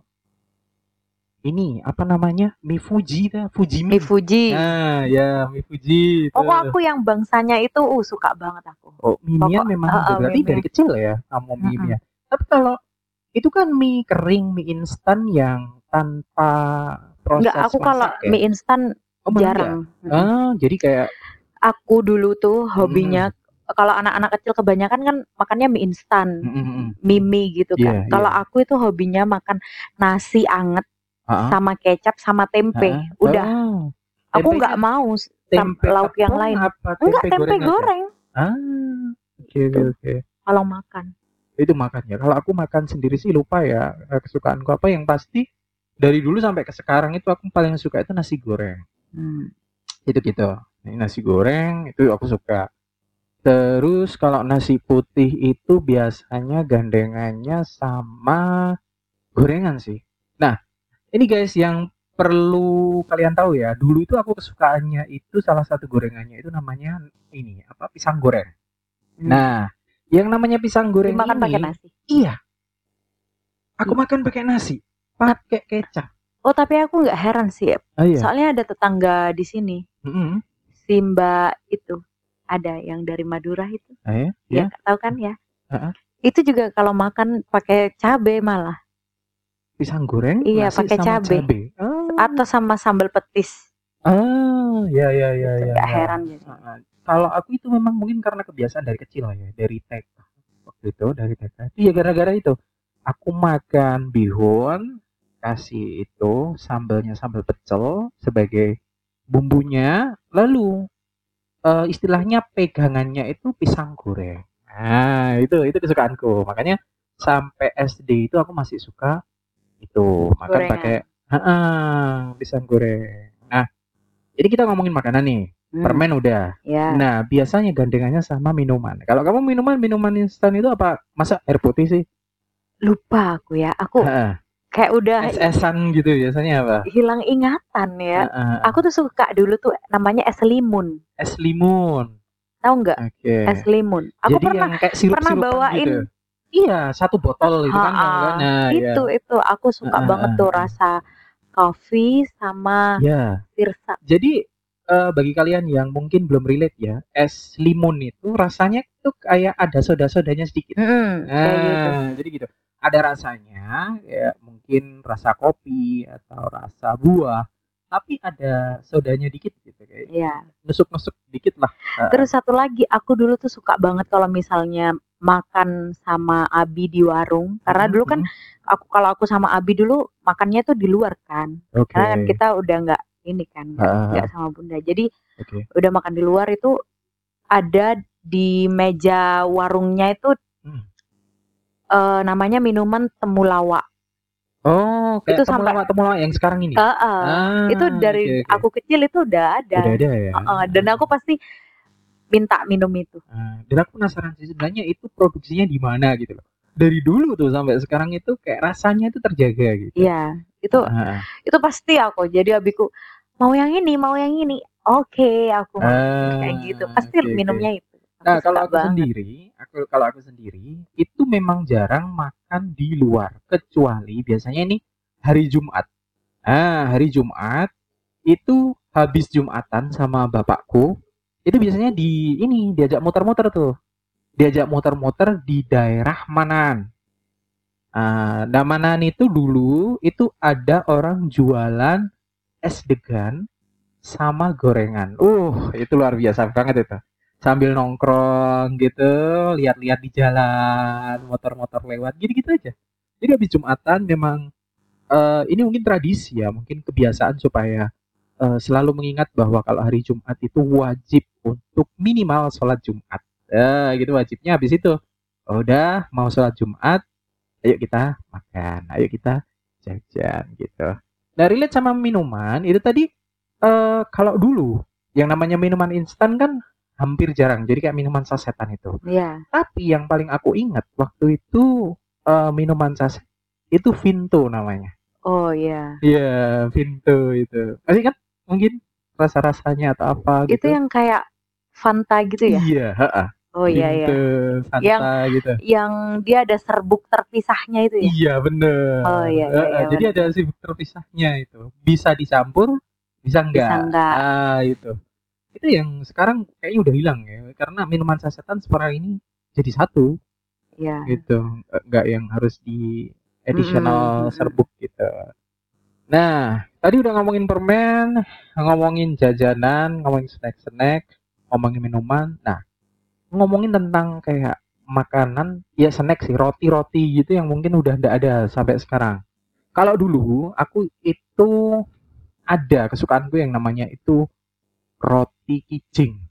ini 1.43 1.83
apa 1.83 2.07
namanya? 2.07 2.55
Mie 2.63 2.79
Fuji 2.79 3.27
dah, 3.27 3.51
Fuji 3.51 3.83
Mie 3.83 3.99
Fuji. 3.99 4.55
Nah, 4.55 5.03
ya 5.11 5.51
mie 5.51 5.67
Fuji 5.67 6.31
itu. 6.31 6.35
Pokok 6.35 6.71
aku 6.71 6.79
yang 6.79 7.03
bangsanya 7.03 7.59
itu 7.59 7.83
uh, 7.83 8.03
suka 8.07 8.31
banget 8.39 8.63
aku. 8.71 8.95
Oh, 9.03 9.19
mie 9.27 9.43
pokok- 9.43 9.67
memang 9.67 9.91
uh, 9.91 9.99
uh, 9.99 10.17
berarti 10.23 10.41
dari 10.47 10.63
kecil 10.63 10.95
ya 10.95 11.19
kamu 11.27 11.53
mie 11.59 11.77
nya. 11.83 11.99
Tapi 12.31 12.45
kalau 12.47 12.79
itu 13.35 13.51
kan 13.51 13.75
mie 13.75 14.07
kering, 14.07 14.55
mie 14.55 14.71
instan 14.71 15.27
yang 15.27 15.83
tanpa 15.91 16.51
proses 17.27 17.51
Enggak, 17.51 17.67
aku 17.67 17.77
kalau 17.83 18.07
masak 18.07 18.23
ya? 18.23 18.31
mie 18.31 18.43
instan 18.47 18.81
Oh, 19.23 19.31
malah 19.31 19.43
jarang. 19.43 19.79
enggak? 20.03 20.19
Ah, 20.19 20.51
jadi 20.59 20.77
kayak 20.79 21.09
Aku 21.63 22.03
dulu 22.03 22.35
tuh 22.35 22.67
hobinya 22.67 23.31
kalau 23.73 23.95
anak-anak 23.95 24.31
kecil 24.37 24.53
kebanyakan 24.53 25.01
kan 25.07 25.17
makannya 25.39 25.71
mie 25.71 25.87
instan, 25.87 26.43
mm, 26.43 26.53
mm, 26.53 26.65
mm. 26.67 26.89
mie 27.01 27.23
mie 27.23 27.47
gitu 27.63 27.79
kan. 27.79 28.11
Kalau 28.11 28.29
iya. 28.29 28.43
aku 28.43 28.67
itu 28.67 28.75
hobinya 28.77 29.23
makan 29.25 29.63
nasi 29.97 30.45
anget 30.45 30.85
Ah, 31.23 31.47
ah. 31.47 31.49
sama 31.55 31.73
kecap 31.79 32.19
sama 32.19 32.45
tempe. 32.51 32.91
Ah, 32.91 32.99
ah. 32.99 33.23
Udah, 33.23 33.47
Ah, 33.47 34.41
aku 34.41 34.49
nggak 34.59 34.75
mau 34.81 35.15
tempe 35.47 35.87
lauk 35.87 36.17
yang 36.19 36.35
lain. 36.35 36.57
Apa 36.59 36.99
Enggak, 36.99 37.23
tempe 37.31 37.57
goreng 37.61 38.05
Ah, 38.33 38.57
oke 39.39 39.61
oke 39.69 39.81
oke. 39.93 40.13
kalau 40.49 40.65
makan. 40.65 41.13
Itu 41.55 41.77
makan 41.77 42.03
ya. 42.09 42.17
Kalau 42.17 42.35
aku 42.35 42.51
makan 42.57 42.89
sendiri 42.89 43.21
sih 43.21 43.29
lupa 43.29 43.61
ya 43.63 43.93
eh, 44.09 44.21
kesukaanku 44.25 44.73
apa 44.73 44.89
yang 44.89 45.05
pasti 45.05 45.45
dari 45.93 46.25
dulu 46.25 46.41
sampai 46.41 46.65
ke 46.65 46.73
sekarang 46.73 47.13
itu 47.13 47.29
aku 47.29 47.53
paling 47.53 47.77
suka 47.77 48.01
itu 48.01 48.11
nasi 48.17 48.41
goreng. 48.41 48.81
Hmm. 49.13 49.53
Itu 50.09 50.19
gitu. 50.19 50.49
Ini 50.83 50.99
nasi 50.99 51.23
goreng 51.23 51.91
itu 51.95 52.11
aku 52.11 52.27
suka. 52.27 52.67
Terus 53.43 54.15
kalau 54.19 54.47
nasi 54.47 54.79
putih 54.79 55.31
itu 55.31 55.83
biasanya 55.83 56.63
gandengannya 56.63 57.67
sama 57.67 58.75
gorengan 59.35 59.83
sih. 59.83 59.99
Nah, 60.39 60.59
ini 61.11 61.25
guys 61.27 61.55
yang 61.59 61.91
perlu 62.15 63.03
kalian 63.07 63.35
tahu 63.35 63.59
ya. 63.59 63.75
Dulu 63.75 63.99
itu 64.03 64.15
aku 64.15 64.39
kesukaannya 64.39 65.11
itu 65.11 65.43
salah 65.43 65.67
satu 65.67 65.91
gorengannya 65.91 66.39
itu 66.39 66.51
namanya 66.51 67.03
ini 67.35 67.63
apa 67.67 67.91
pisang 67.91 68.23
goreng. 68.23 68.47
Hmm. 69.19 69.27
Nah, 69.27 69.71
yang 70.11 70.31
namanya 70.31 70.63
pisang 70.63 70.91
goreng 70.95 71.15
Dimakan 71.15 71.39
ini 71.39 71.43
pakai 71.43 71.61
nasi. 71.63 71.89
Iya. 72.11 72.35
Aku 73.83 73.93
makan 73.99 74.23
pakai 74.23 74.43
nasi. 74.47 74.77
pakai 75.19 75.63
kecap. 75.67 76.11
Oh 76.43 76.51
tapi 76.51 76.79
aku 76.83 77.07
nggak 77.07 77.19
heran 77.19 77.49
sih. 77.55 77.71
Oh 77.75 78.07
iya. 78.07 78.19
Soalnya 78.19 78.47
ada 78.51 78.63
tetangga 78.67 79.31
di 79.31 79.47
sini, 79.47 79.79
Mm-mm. 80.03 80.43
Si 80.93 81.01
Mbak 81.01 81.53
itu 81.73 81.97
ada 82.45 82.77
yang 82.77 83.01
dari 83.09 83.25
Madura 83.25 83.65
itu. 83.65 83.97
Ah, 84.05 84.13
ya? 84.13 84.29
Ya, 84.53 84.65
Ya. 84.69 84.77
tahu 84.85 84.97
kan 85.01 85.17
ya? 85.17 85.35
Heeh. 85.73 85.93
Itu 86.21 86.45
juga 86.45 86.69
kalau 86.77 86.93
makan 86.93 87.41
pakai 87.49 87.97
cabe 87.97 88.45
malah 88.45 88.77
Pisang 89.73 90.05
goreng 90.05 90.45
Iya, 90.45 90.69
pakai 90.69 91.01
sama 91.01 91.25
cabe. 91.25 91.73
Oh. 91.81 92.13
atau 92.21 92.45
sama 92.45 92.77
sambal 92.77 93.09
petis. 93.09 93.73
Ah, 94.05 94.85
ya 94.93 95.09
ya 95.11 95.33
ya 95.33 95.53
Gitu, 95.57 95.65
ya. 95.65 95.75
nggak 95.75 95.89
ya. 95.89 95.95
heran 95.97 96.21
gitu. 96.29 96.47
Ah, 96.53 96.77
Kalau 97.03 97.33
aku 97.33 97.57
itu 97.57 97.67
memang 97.73 97.97
mungkin 97.97 98.21
karena 98.21 98.45
kebiasaan 98.45 98.85
dari 98.85 99.01
kecil 99.01 99.33
ya, 99.33 99.49
dari 99.57 99.81
TK. 99.81 100.13
Waktu 100.69 100.85
itu 100.93 101.07
dari 101.17 101.35
TK. 101.35 101.57
Itu 101.73 101.81
ya 101.89 101.91
gara-gara 101.97 102.37
itu. 102.37 102.53
Aku 103.03 103.33
makan 103.35 104.13
bihun, 104.15 105.01
kasih 105.43 106.07
itu 106.07 106.55
sambalnya 106.61 107.17
sambal 107.19 107.43
pecel 107.43 108.13
sebagai 108.23 108.79
bumbunya, 109.27 110.15
lalu 110.35 110.87
eh, 111.67 111.87
istilahnya 111.93 112.45
pegangannya 112.55 113.29
itu 113.33 113.55
pisang 113.57 113.95
goreng. 113.99 114.43
Nah, 114.69 115.39
itu 115.43 115.57
itu 115.69 115.79
kesukaanku. 115.79 116.47
Makanya 116.49 116.81
sampai 117.21 117.71
SD 117.77 118.27
itu 118.31 118.37
aku 118.41 118.51
masih 118.57 118.81
suka 118.81 119.23
itu 119.83 120.33
makan 120.39 120.51
Gorengan. 120.51 120.73
pakai 120.75 120.97
Heeh, 121.33 122.37
pisang 122.37 122.65
goreng. 122.69 123.33
Nah, 123.49 123.65
jadi 124.37 124.49
kita 124.53 124.63
ngomongin 124.69 124.93
makanan 124.93 125.25
nih. 125.25 125.43
Hmm, 125.73 125.85
Permen 125.89 126.13
udah. 126.21 126.53
Ya. 126.61 126.93
Nah, 126.93 127.25
biasanya 127.25 127.73
gandengannya 127.73 128.21
sama 128.21 128.53
minuman. 128.53 129.01
Kalau 129.09 129.25
kamu 129.25 129.41
minuman 129.41 129.81
minuman 129.81 130.13
instan 130.21 130.53
itu 130.61 130.69
apa? 130.69 131.01
Masa 131.17 131.41
air 131.49 131.57
putih 131.57 131.89
sih? 131.89 132.03
Lupa 132.85 133.41
aku 133.41 133.57
ya. 133.57 133.73
Aku 133.73 134.05
Heeh. 134.05 134.37
Kayak 134.73 134.91
udah 134.97 135.21
Es-esan 135.29 135.93
gitu 135.93 136.09
biasanya 136.09 136.65
apa? 136.65 136.77
hilang 136.89 137.21
ingatan 137.23 137.91
ya. 138.01 138.27
Heeh. 138.27 138.57
Aku 138.67 138.81
tuh 138.81 138.91
suka 138.93 139.29
dulu 139.37 139.55
tuh 139.61 139.73
namanya 139.93 140.25
es 140.25 140.41
limun. 140.41 140.99
Es 141.21 141.37
limun. 141.37 142.17
Tahu 142.63 142.75
nggak? 142.83 142.99
Oke. 142.99 143.37
Es 143.53 143.61
limun. 143.69 144.09
Aku 144.25 144.39
Jadi 144.39 144.47
pernah 144.49 144.69
kayak 144.81 144.95
sirup 144.97 145.15
pernah 145.21 145.35
bawain 145.37 145.79
gitu. 145.79 146.01
Iya, 146.53 146.93
satu 146.93 147.17
botol 147.17 147.65
itu 147.65 147.73
kan. 147.73 147.93
Nah, 148.37 148.69
itu 148.77 149.03
itu 149.09 149.37
aku 149.41 149.73
suka 149.73 149.99
Ah, 149.99 150.05
banget 150.05 150.31
tuh 150.37 150.51
rasa 150.53 150.91
coffee 151.53 152.29
sama 152.37 153.01
Ya. 153.01 153.45
sirsa. 153.57 153.97
Jadi 154.05 154.45
eh, 154.93 155.11
bagi 155.17 155.33
kalian 155.33 155.65
yang 155.73 155.89
mungkin 155.95 156.29
belum 156.29 156.45
relate 156.45 156.77
ya, 156.77 157.01
es 157.17 157.57
limun 157.57 158.03
itu 158.05 158.37
rasanya 158.37 158.85
tuh 159.01 159.17
kayak 159.17 159.57
ada 159.57 159.81
soda-sodanya 159.81 160.45
sedikit. 160.45 160.77
Mm, 160.77 161.25
kayak 161.25 161.57
gitu. 161.57 161.89
Nah, 161.89 162.11
jadi 162.19 162.29
gitu. 162.29 162.47
Ada 162.83 162.99
rasanya, 163.15 163.97
ya 164.05 164.35
mungkin 164.73 165.05
rasa 165.05 165.37
kopi 165.37 166.09
atau 166.09 166.49
rasa 166.49 166.97
buah, 166.97 167.45
tapi 167.87 168.17
ada 168.19 168.81
sodanya 168.81 169.29
dikit 169.29 169.53
gitu 169.61 169.85
kayak 169.85 170.09
Iya. 170.09 170.49
nusuk-nusuk 170.65 171.13
dikit 171.29 171.61
lah. 171.61 171.69
Terus 172.09 172.33
satu 172.33 172.57
lagi, 172.57 172.89
aku 172.89 173.13
dulu 173.13 173.37
tuh 173.37 173.53
suka 173.53 173.77
banget 173.77 174.09
kalau 174.09 174.25
misalnya 174.27 174.97
makan 175.21 175.93
sama 175.93 176.49
Abi 176.49 176.89
di 176.89 177.05
warung. 177.05 177.61
Karena 177.61 177.85
dulu 177.87 178.05
kan 178.09 178.21
aku 178.65 178.89
kalau 178.89 179.13
aku 179.13 179.29
sama 179.29 179.53
Abi 179.53 179.77
dulu 179.77 180.09
makannya 180.25 180.65
tuh 180.65 180.75
di 180.75 180.89
luar 180.89 181.21
kan. 181.23 181.53
Oke. 181.77 181.93
Karena 181.93 182.17
kan 182.17 182.21
kita 182.25 182.47
udah 182.57 182.77
nggak 182.89 183.03
ini 183.23 183.45
kan, 183.47 183.67
nggak 183.77 184.27
sama 184.33 184.49
Bunda. 184.51 184.81
Jadi 184.81 185.07
Oke. 185.39 185.69
udah 185.77 185.91
makan 185.93 186.13
di 186.17 186.23
luar 186.25 186.49
itu 186.49 186.75
ada 187.47 187.95
di 188.19 188.67
meja 188.67 189.45
warungnya 189.45 190.09
itu 190.11 190.33
Hmm. 190.63 190.87
eh, 191.93 192.21
namanya 192.25 192.57
minuman 192.57 193.11
temulawak. 193.21 193.85
Oh, 194.63 195.19
kayak 195.27 195.43
Itu 195.43 195.43
sampai- 195.43 195.75
temulawak-temulawak 195.75 196.19
yang 196.23 196.33
sekarang 196.33 196.61
ini. 196.63 196.75
Eh, 196.79 196.83
eh, 196.83 196.95
Ah, 197.03 197.67
itu 197.67 197.85
dari 197.99 198.25
oke, 198.25 198.39
oke. 198.47 198.53
aku 198.55 198.67
kecil 198.79 199.01
itu 199.03 199.19
udah 199.27 199.47
ada. 199.59 199.81
Udah 199.83 199.95
ada 199.99 200.11
ya. 200.15 200.31
Eh, 200.31 200.39
eh, 200.39 200.63
dan 200.71 200.85
aku 200.95 201.05
pasti 201.11 201.35
minta 202.31 202.63
minum 202.65 202.89
itu. 202.95 203.19
Ah, 203.29 203.59
dan 203.67 203.77
aku 203.83 203.99
penasaran 203.99 204.33
sih 204.39 204.49
sebenarnya 204.49 204.87
itu 204.87 205.11
produksinya 205.13 205.67
di 205.67 205.79
mana 205.83 206.15
gitu 206.17 206.39
loh. 206.39 206.47
Dari 206.73 207.05
dulu 207.05 207.37
tuh 207.37 207.53
sampai 207.53 207.77
sekarang 207.83 208.15
itu 208.17 208.39
kayak 208.41 208.73
rasanya 208.73 209.13
itu 209.13 209.19
terjaga 209.21 209.69
gitu. 209.77 209.97
Iya, 209.99 210.41
itu 210.65 210.79
Ah, 210.81 211.21
itu 211.45 211.57
pasti 211.61 211.99
aku. 212.01 212.31
Jadi 212.31 212.55
abiku 212.57 212.89
mau 213.37 213.53
yang 213.53 213.75
ini, 213.75 213.99
mau 213.99 214.15
yang 214.17 214.33
ini. 214.33 214.63
Oke, 214.83 215.51
aku 215.53 215.79
mau 215.79 215.91
ah, 215.91 216.39
kayak 216.41 216.57
gitu. 216.65 216.85
Pasti 216.97 217.17
oke. 217.21 217.35
minumnya 217.35 217.77
itu. 217.77 217.99
Aku 218.23 218.27
Nah, 218.31 218.39
kalau 218.39 218.61
aku 218.65 218.73
banget. 218.79 218.87
sendiri, 218.95 219.51
aku 219.59 219.77
kalau 219.91 220.05
aku 220.07 220.21
sendiri 220.23 220.79
itu 220.95 221.21
memang 221.27 221.67
jarang 221.67 222.07
makan 222.09 222.42
di 222.61 222.93
luar 222.93 223.33
kecuali 223.49 224.21
biasanya 224.21 224.69
ini 224.69 224.77
hari 225.23 225.49
Jumat. 225.49 225.89
Ah, 226.43 226.91
hari 226.91 227.09
Jumat 227.09 227.71
itu 228.27 228.75
habis 228.93 229.31
Jumatan 229.31 229.95
sama 229.95 230.27
bapakku, 230.29 230.99
itu 231.47 231.57
biasanya 231.57 231.95
di 231.95 232.37
ini 232.43 232.75
diajak 232.75 233.01
muter-muter 233.01 233.49
tuh. 233.49 233.73
Diajak 234.35 234.67
muter-muter 234.67 235.41
di 235.47 235.63
daerah 235.65 236.27
Manan. 236.29 236.91
Ah, 237.93 238.45
nah 238.49 238.65
Manan 238.67 239.07
itu 239.07 239.31
dulu 239.31 239.97
itu 240.03 240.29
ada 240.43 240.83
orang 240.91 241.31
jualan 241.31 242.09
es 242.59 242.83
degan 242.85 243.47
sama 244.03 244.51
gorengan. 244.57 245.15
Uh, 245.23 245.71
itu 245.79 245.95
luar 245.95 246.19
biasa 246.19 246.51
banget 246.51 246.83
itu 246.83 246.99
sambil 247.43 247.75
nongkrong 247.75 248.79
gitu, 248.79 249.13
lihat-lihat 249.59 249.99
di 249.99 250.11
jalan, 250.15 251.27
motor-motor 251.27 251.83
lewat, 251.85 252.15
gitu-gitu 252.23 252.55
aja. 252.55 252.73
Jadi 253.19 253.31
habis 253.35 253.51
Jumatan 253.51 254.01
memang 254.07 254.39
eh, 255.11 255.43
ini 255.53 255.61
mungkin 255.67 255.83
tradisi 255.83 256.39
ya, 256.41 256.55
mungkin 256.55 256.81
kebiasaan 256.87 257.43
supaya 257.43 257.91
eh, 258.41 258.59
selalu 258.63 258.95
mengingat 258.95 259.29
bahwa 259.35 259.61
kalau 259.67 259.83
hari 259.83 260.01
Jumat 260.07 260.39
itu 260.39 260.61
wajib 260.63 261.27
untuk 261.43 261.91
minimal 261.99 262.49
sholat 262.55 262.79
Jumat. 262.81 263.21
Eh, 263.51 264.01
gitu 264.01 264.15
wajibnya 264.17 264.57
habis 264.57 264.73
itu. 264.73 264.97
Udah 265.51 266.07
mau 266.15 266.31
sholat 266.31 266.55
Jumat, 266.55 267.03
ayo 267.67 267.77
kita 267.79 268.17
makan, 268.31 268.81
ayo 268.95 269.07
kita 269.11 269.43
jajan 269.83 270.55
gitu. 270.57 270.89
Nah, 271.33 271.47
relate 271.51 271.75
sama 271.75 271.91
minuman 271.97 272.63
itu 272.63 272.79
tadi 272.79 273.11
eh 273.63 274.03
kalau 274.11 274.35
dulu 274.39 274.83
yang 275.15 275.31
namanya 275.31 275.55
minuman 275.61 275.93
instan 275.95 276.35
kan 276.41 276.59
hampir 276.97 277.33
jarang. 277.35 277.65
Jadi 277.65 277.89
kayak 277.89 277.97
minuman 277.97 278.23
sasetan 278.23 278.73
itu. 278.75 278.97
Iya. 279.07 279.43
Tapi 279.49 279.93
yang 279.93 280.07
paling 280.07 280.29
aku 280.29 280.55
ingat 280.55 280.87
waktu 280.95 281.41
itu 281.41 281.95
eh, 282.27 282.51
minuman 282.55 282.95
saset 282.95 283.25
itu 283.73 283.91
Vinto 283.97 284.47
namanya. 284.53 284.93
Oh 285.25 285.55
iya. 285.55 285.97
Iya, 286.03 286.67
Vinto 286.69 287.33
itu. 287.33 287.79
Masih 287.87 288.03
kan 288.11 288.15
mungkin 288.45 288.83
rasa-rasanya 289.17 289.95
atau 289.95 290.19
apa 290.19 290.51
gitu. 290.51 290.59
Itu 290.61 290.67
yang 290.75 290.87
kayak 290.91 291.23
Fanta 291.73 292.21
gitu 292.29 292.53
ya? 292.53 292.61
Iya, 292.61 292.89
heeh. 292.99 293.29
Oh 293.53 293.69
iya 293.69 293.89
iya. 293.93 294.07
Fanta 294.65 294.81
Yang- 294.81 295.03
gitu. 295.37 295.53
Yang 295.77 295.93
dia 296.25 296.39
ada 296.45 296.57
serbuk 296.57 297.05
terpisahnya 297.09 297.81
itu 297.85 297.97
ya? 298.01 298.09
Iya, 298.13 298.35
bener. 298.41 299.01
Oh, 299.05 299.27
iya, 299.29 299.47
iya, 299.53 299.65
iya, 299.69 299.81
Jadi 299.93 300.05
ada 300.09 300.23
sibuk 300.33 300.57
terpisahnya 300.61 301.31
itu. 301.41 301.61
Bisa 301.85 302.17
dicampur, 302.17 302.81
bisa 303.21 303.45
enggak. 303.45 303.69
Bisa 303.69 303.77
enggak. 303.85 304.15
Ah, 304.17 304.59
itu. 304.65 304.91
Itu 305.53 305.67
yang 305.69 305.89
sekarang 306.05 306.49
kayaknya 306.61 306.81
udah 306.85 306.95
hilang 306.97 307.21
ya. 307.29 307.39
Karena 307.57 307.85
minuman 307.89 308.19
sasetan 308.21 308.59
sekarang 308.65 308.93
ini 308.99 309.11
jadi 309.57 309.71
satu 309.85 310.17
Iya. 310.81 311.05
gitu. 311.09 311.39
Enggak 311.69 312.07
yang 312.09 312.25
harus 312.33 312.57
di 312.65 313.13
additional 313.45 314.29
Mm-mm, 314.29 314.35
serbuk 314.35 314.69
gitu. 314.81 315.05
Nah, 316.09 316.67
tadi 316.83 316.97
udah 317.01 317.13
ngomongin 317.17 317.45
permen, 317.49 318.21
ngomongin 318.57 319.17
jajanan, 319.17 320.03
ngomongin 320.05 320.29
snack-snack, 320.29 321.09
ngomongin 321.49 321.81
minuman. 321.81 322.37
Nah, 322.45 322.61
ngomongin 323.33 323.73
tentang 323.73 324.21
kayak 324.21 324.61
makanan, 324.85 325.65
ya 325.79 325.89
snack 325.89 326.21
sih, 326.27 326.37
roti-roti 326.37 327.23
gitu 327.23 327.39
yang 327.39 327.49
mungkin 327.49 327.73
udah 327.81 327.97
ndak 327.97 328.13
ada 328.21 328.35
sampai 328.53 328.77
sekarang. 328.77 329.25
Kalau 329.73 329.97
dulu 329.97 330.53
aku 330.53 330.85
itu 331.01 331.81
ada 332.45 332.91
kesukaanku 332.93 333.41
yang 333.41 333.55
namanya 333.57 333.89
itu 333.89 334.29
roti 335.01 335.32
kijing. 335.47 336.23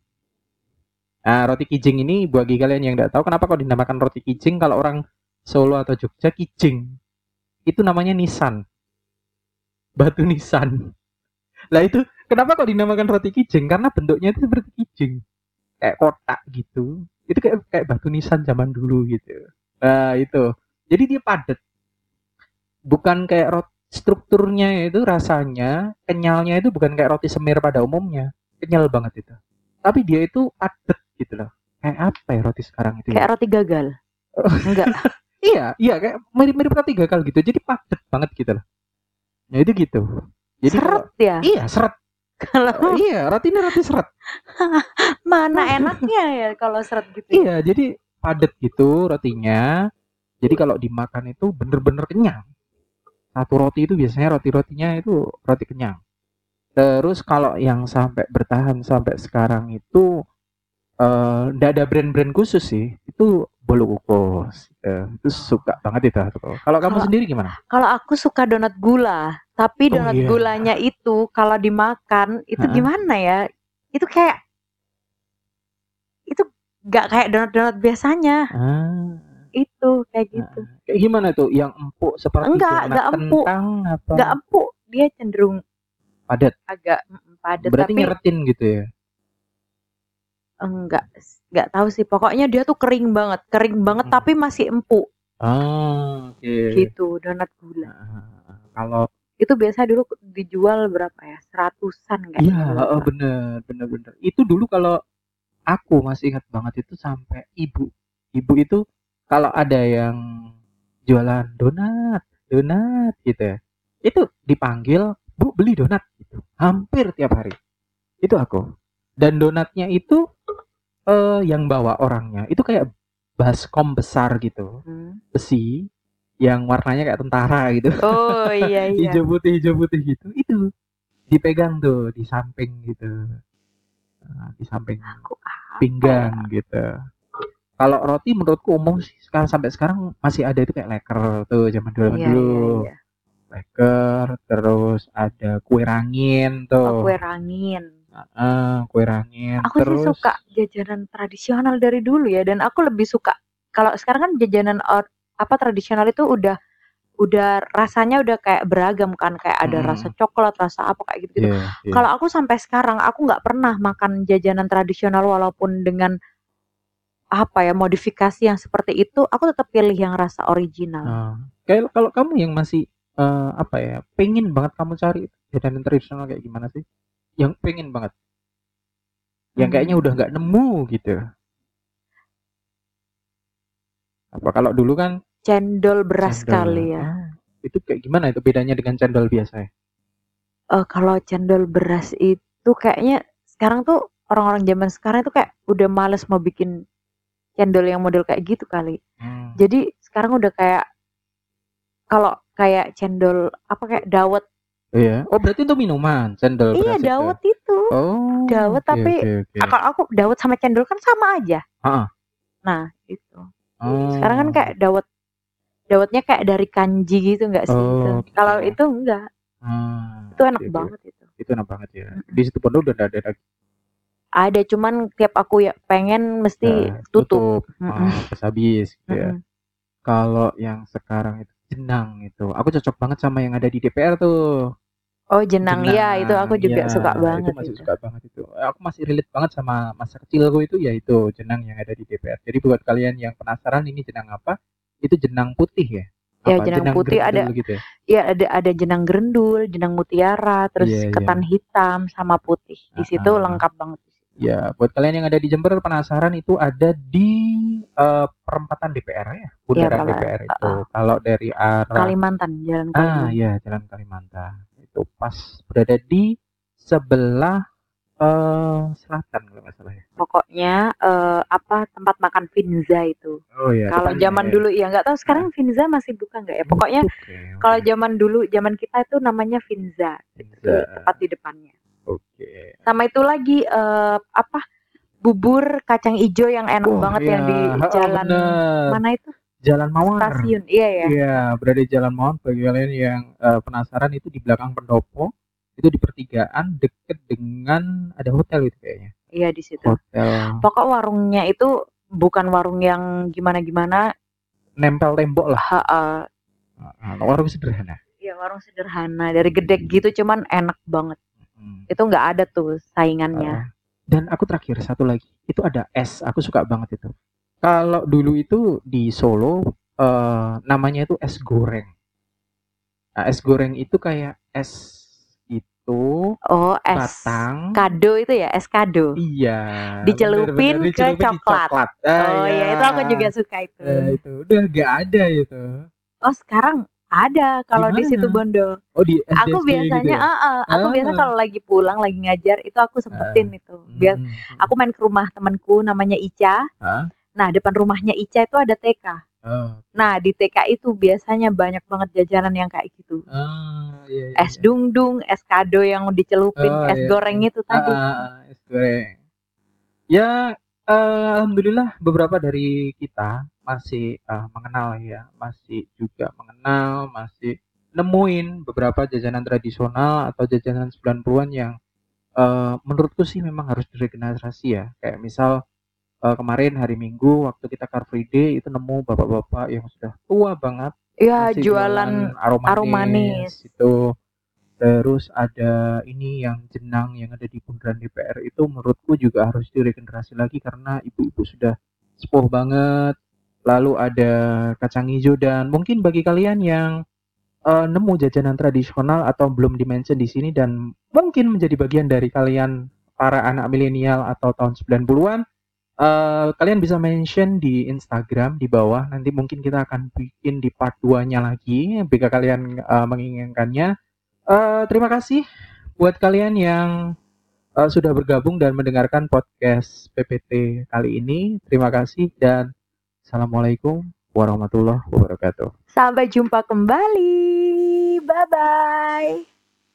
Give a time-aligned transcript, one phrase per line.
[1.21, 4.81] Nah, roti kijing ini bagi kalian yang nggak tahu kenapa kok dinamakan roti kijing kalau
[4.81, 5.05] orang
[5.41, 6.85] Solo atau Jogja kijing
[7.65, 8.65] itu namanya nisan.
[9.93, 10.93] Batu nisan.
[11.69, 13.69] Lah itu kenapa kok dinamakan roti kijing?
[13.69, 15.13] Karena bentuknya itu seperti kijing.
[15.81, 17.05] Kayak kotak gitu.
[17.25, 19.49] Itu kayak kayak batu nisan zaman dulu gitu.
[19.81, 20.53] Nah, itu.
[20.89, 21.57] Jadi dia padat.
[22.81, 28.31] Bukan kayak roti strukturnya itu rasanya kenyalnya itu bukan kayak roti semir pada umumnya.
[28.61, 29.33] Kenyal banget itu.
[29.81, 31.49] Tapi dia itu padat gitu loh.
[31.81, 33.07] Kayak apa ya roti sekarang itu?
[33.09, 33.13] ya?
[33.17, 33.85] Kayak roti gagal.
[34.69, 34.87] Enggak.
[35.41, 37.39] Iya, iya kayak mirip-mirip roti gagal gitu.
[37.41, 38.63] Jadi padat banget gitu loh.
[39.49, 40.01] Nah itu gitu.
[40.61, 41.37] Jadi Seret kalau- ya.
[41.41, 41.93] iya seret.
[42.37, 44.07] Kalau iya roti ini roti seret.
[45.31, 47.25] mana enaknya ya kalau seret gitu.
[47.29, 47.33] ya?
[47.37, 47.83] Iya jadi
[48.21, 49.89] padat gitu rotinya.
[50.41, 52.45] Jadi kalau dimakan itu bener-bener kenyang.
[53.31, 55.97] Satu roti itu biasanya roti-rotinya itu roti kenyang.
[56.71, 60.23] Terus kalau yang sampai bertahan sampai sekarang itu
[60.95, 62.95] eh ndak ada brand-brand khusus sih.
[63.03, 64.71] Itu bolu kukus.
[64.81, 66.19] Eh, itu suka banget itu.
[66.61, 67.57] Kalau kamu sendiri gimana?
[67.67, 70.27] Kalau aku suka donat gula, tapi Oh, donat iya.
[70.27, 72.73] gulanya itu kalau dimakan itu Ha-ha.
[72.73, 73.39] gimana ya?
[73.91, 74.39] Itu kayak
[76.23, 76.43] itu
[76.87, 78.37] nggak kayak donat-donat biasanya.
[78.49, 79.19] Ah,
[79.51, 80.59] Itu kayak gitu.
[80.87, 81.51] kayak gimana tuh?
[81.51, 83.43] Yang empuk seperti Enggak, donat enggak empuk.
[83.45, 84.11] kentang apa?
[84.15, 85.55] Nggak empuk, dia cenderung
[86.31, 86.53] padat.
[86.65, 86.99] agak
[87.43, 88.83] padat Berarti tapi nyeretin gitu ya.
[90.61, 91.03] enggak
[91.51, 92.05] enggak tahu sih.
[92.05, 94.15] Pokoknya dia tuh kering banget, kering banget Hmm.
[94.15, 95.07] tapi masih empuk
[95.41, 96.55] Ah, oke.
[96.77, 97.91] gitu donat gula.
[97.91, 98.25] Nah,
[98.71, 99.03] kalau
[99.35, 101.41] Itu biasa dulu dijual berapa ya?
[101.49, 102.41] Seratusan kan?
[102.45, 104.13] iya, oh, bener, bener, bener.
[104.21, 105.01] Itu dulu kalau
[105.65, 107.89] aku masih ingat banget itu sampai ibu,
[108.31, 108.85] ibu itu
[109.25, 110.15] kalau ada yang
[111.01, 113.57] jualan donat, donat gitu ya,
[114.01, 117.49] itu dipanggil bu beli donat gitu, hampir tiap hari.
[118.21, 118.77] Itu aku.
[119.17, 120.29] Dan donatnya itu
[121.09, 122.93] eh yang bawa orangnya itu kayak
[123.33, 125.17] baskom besar gitu, Hmm.
[125.33, 125.89] besi
[126.37, 127.89] yang warnanya kayak tentara gitu.
[128.05, 129.09] Oh iya iya.
[129.09, 130.69] hijau putih hijau putih gitu itu
[131.25, 133.09] dipegang tuh di samping gitu
[134.21, 135.33] Nah, di samping Aku
[135.81, 137.01] pinggang gitu
[137.73, 141.89] kalau roti menurutku umum sih sekarang sampai sekarang masih ada itu kayak leker tuh zaman
[141.97, 142.95] dulu Iya, dulu iya, iya.
[143.51, 147.83] Leker terus ada kue rangin Oh, tuh kue rangin.
[148.11, 153.07] Heeh, kue rangin Aku terus sih suka jajanan tradisional dari dulu ya dan aku lebih
[153.07, 153.35] suka
[153.71, 155.07] kalau sekarang kan jajanan or-
[155.39, 156.55] apa tradisional itu udah
[157.21, 159.89] udah rasanya udah kayak beragam kan kayak ada Hmm.
[159.93, 161.35] rasa coklat, rasa apa kayak gitu.
[161.45, 161.53] Iya,
[161.85, 161.93] iya.
[161.93, 166.17] Kalau aku sampai sekarang aku nggak pernah makan jajanan tradisional walaupun dengan
[167.31, 171.05] apa ya modifikasi yang seperti itu, aku tetap pilih yang rasa original.
[171.07, 172.89] Nah, kayak kalau kamu yang masih
[173.21, 176.83] eh, apa ya pengen banget kamu cari jajanan tradisional kayak gimana sih
[177.41, 178.11] yang pengen banget
[179.59, 179.75] yang Hmm.
[179.75, 181.13] kayaknya udah nggak nemu gitu
[184.31, 186.53] apa kalau dulu kan Cendol beras cendol.
[186.53, 187.03] kali ya.
[187.03, 187.25] Ah,
[187.65, 189.69] itu kayak gimana itu bedanya dengan cendol biasa ya
[190.71, 196.23] Eh, kalau cendol beras itu kayaknya sekarang tuh orang-orang zaman sekarang itu kayak udah males
[196.31, 196.87] mau bikin
[197.59, 199.03] cendol yang model kayak gitu kali.
[199.19, 199.51] Hmm.
[199.59, 200.83] Jadi sekarang udah kayak
[202.11, 204.43] kalau kayak cendol apa kayak dawet.
[204.91, 207.77] iya oh berarti itu minuman cendol iya, dawet itu.
[207.89, 209.13] oh Dawet, oke, tapi
[209.47, 209.57] oke.
[209.57, 211.63] Ah, Kalau aku dawet sama cendol kan sama aja.
[211.79, 212.11] Ha-ha.
[212.61, 213.39] Nah, itu.
[213.79, 214.11] Oh.
[214.11, 215.07] Sekarang kan kayak dawet
[215.87, 217.79] dawetnya kayak dari kanji gitu enggak sih?
[217.79, 218.35] Oh, Gitu.
[218.35, 219.27] Kalau itu enggak.
[219.63, 220.71] Hmm, Itu enak oke.
[220.73, 221.23] banget itu.
[221.37, 223.41] itu enak banget ya di situ pun udah ada lagi
[224.29, 227.65] Ada cuman tiap aku ya pengen mesti Nah, tutup.
[227.65, 227.91] tutup Mm-mm.
[227.91, 229.31] ah, habis habis gitu ya
[230.01, 234.37] kalau yang sekarang itu jenang itu aku cocok banget sama yang ada di DPR tuh
[235.31, 237.79] Oh jenang, ya itu aku juga Iya, suka itu banget masih itu.
[237.79, 241.93] suka banget itu aku masih relate banget sama masa kecilku itu yaitu jenang yang ada
[241.95, 244.59] di DPR jadi buat kalian yang penasaran ini jenang apa
[245.05, 246.05] itu jenang putih ya
[246.41, 246.73] Ya, Apa?
[246.73, 247.81] jenang putih ada- gitu ya
[248.11, 251.13] Iya ada ada jenang gerendul, jenang mutiara, terus Iya, iya.
[251.13, 252.79] ketan hitam sama putih.
[252.97, 253.41] Di situ Ah, ah.
[253.45, 253.99] lengkap banget.
[254.33, 257.29] Ya buat kalian yang ada di Jember penasaran itu ada di
[257.83, 260.07] eh, perempatan DPR ya bundaran Pak.
[260.15, 263.35] DPR itu kalau dari arah Kalimantan, jalan Ah Kalimantan.
[263.35, 265.35] iya Jalan Kalimantan itu pas
[265.67, 266.35] berada di
[266.75, 267.59] sebelah
[268.21, 270.03] eh selatan kalau nggak salah ya.
[270.13, 273.41] Pokoknya eh, apa tempat makan Vinza itu.
[273.57, 273.89] Oh iya.
[273.89, 274.51] kalau zaman ya.
[274.53, 276.65] dulu ya nggak tahu sekarang Vinza masih buka nggak ya?
[276.69, 277.57] Pokoknya Oke, oke.
[277.57, 280.85] kalau zaman dulu zaman kita itu namanya Vinza, itu Vinza.
[281.01, 281.73] tepat di depannya.
[282.03, 282.75] Oke.
[282.81, 284.59] Sama itu lagi eh, apa
[285.17, 287.49] bubur kacang ijo yang enak Wah, banget yang iya.
[287.49, 288.89] di Ha, jalan bener.
[288.89, 289.29] mana itu
[289.61, 290.17] Jalan Mawar.
[290.17, 290.63] stasiun.
[290.65, 291.05] Iya ya.
[291.05, 295.29] Iya, berada di Jalan Mawar bagi kalian yang eh, penasaran itu di belakang pendopo
[295.77, 299.11] itu di pertigaan deket dengan ada hotel itu kayaknya.
[299.29, 299.85] Iya di situ.
[299.85, 304.11] Hotel Pokok warungnya itu bukan warung yang gimana-gimana,
[304.73, 305.61] nempel tembok lah.
[305.61, 305.79] ha,
[306.81, 308.01] Ah, warung sederhana.
[308.17, 311.21] ya warung sederhana dari gede gitu cuman enak banget.
[311.61, 311.85] Hmm.
[311.85, 313.53] Itu nggak ada tuh saingannya.
[313.61, 313.65] Uh,
[314.09, 317.09] dan aku terakhir satu lagi itu ada es aku suka banget itu
[317.61, 319.61] kalau dulu itu di Solo
[319.95, 321.85] eh, namanya itu es goreng
[323.15, 324.71] nah, es goreng itu kayak es
[325.47, 329.15] itu Oh, es batang kado itu ya, es kado.
[329.15, 329.59] iya
[330.03, 331.89] Dicelupin bener-bener ke dicelupin di coklat.
[332.03, 332.51] Ah, Oh iya.
[332.51, 333.83] iya, itu aku juga suka itu.
[333.85, 335.63] Eh, itu udah nggak ada itu
[336.21, 338.23] Oh, sekarang Ada kalau di situ?
[338.25, 338.79] Bondo.
[338.95, 340.19] Oh di Aku biasanya, gitu ya?
[340.23, 341.17] heeh, aku biasa Ah.
[341.17, 343.75] kalau lagi pulang, lagi ngajar itu aku sempetin itu.
[343.91, 344.31] Biar Hmm.
[344.57, 346.63] aku main ke rumah temanku namanya Ica.
[346.79, 347.11] Hah?
[347.31, 349.05] Nah, depan rumahnya Ica itu ada TK.
[349.41, 349.75] Oh.
[349.91, 353.27] Nah, di TK itu biasanya banyak banget jajanan yang kayak gitu.
[353.27, 354.35] Ah, iya, iya.
[354.39, 357.07] Es dungdung, es kado yang dicelupin, Oh, es iya.
[357.09, 357.89] goreng itu tadi.
[357.89, 359.19] ah, ah, es goreng.
[360.07, 369.03] Ya, alhamdulillah beberapa dari kita masih eh, mengenal ya, masih juga mengenal, masih nemuin beberapa
[369.03, 371.71] jajanan tradisional atau jajanan 90-an yang
[372.37, 374.85] eh, menurutku sih memang harus diregenerasi ya.
[375.01, 375.51] Kayak misal
[376.23, 380.53] eh, kemarin hari Minggu waktu kita Car Free Day itu nemu bapak-bapak yang sudah tua
[380.57, 383.61] banget Ya, masih jualan aroma aroma manis.
[383.61, 384.15] itu
[384.81, 390.33] terus ada ini yang jenang yang ada di bundaran DPR itu menurutku juga harus diregenerasi
[390.33, 391.77] lagi karena ibu-ibu sudah
[392.17, 393.13] sepuh banget.
[393.61, 394.33] Lalu ada
[394.81, 397.05] kacang hijau dan mungkin bagi kalian yang
[397.61, 402.89] eh, nemu jajanan tradisional atau belum dimention di sini dan mungkin menjadi bagian dari kalian
[403.13, 405.45] para anak milenial atau tahun 90-an
[406.01, 409.05] eh, kalian bisa mention di Instagram di bawah.
[409.13, 413.93] Nanti mungkin kita akan bikin di part 2-nya lagi jika kalian eh, menginginkannya
[414.49, 415.45] Eh, terima kasih
[415.95, 416.89] buat kalian yang
[417.77, 422.73] eh, sudah bergabung dan mendengarkan podcast PPT kali ini terima kasih dan
[423.21, 424.01] assalamualaikum
[424.33, 428.23] warahmatullahi wabarakatuh Sampai jumpa kembali.
[428.23, 429.60] Bye bye.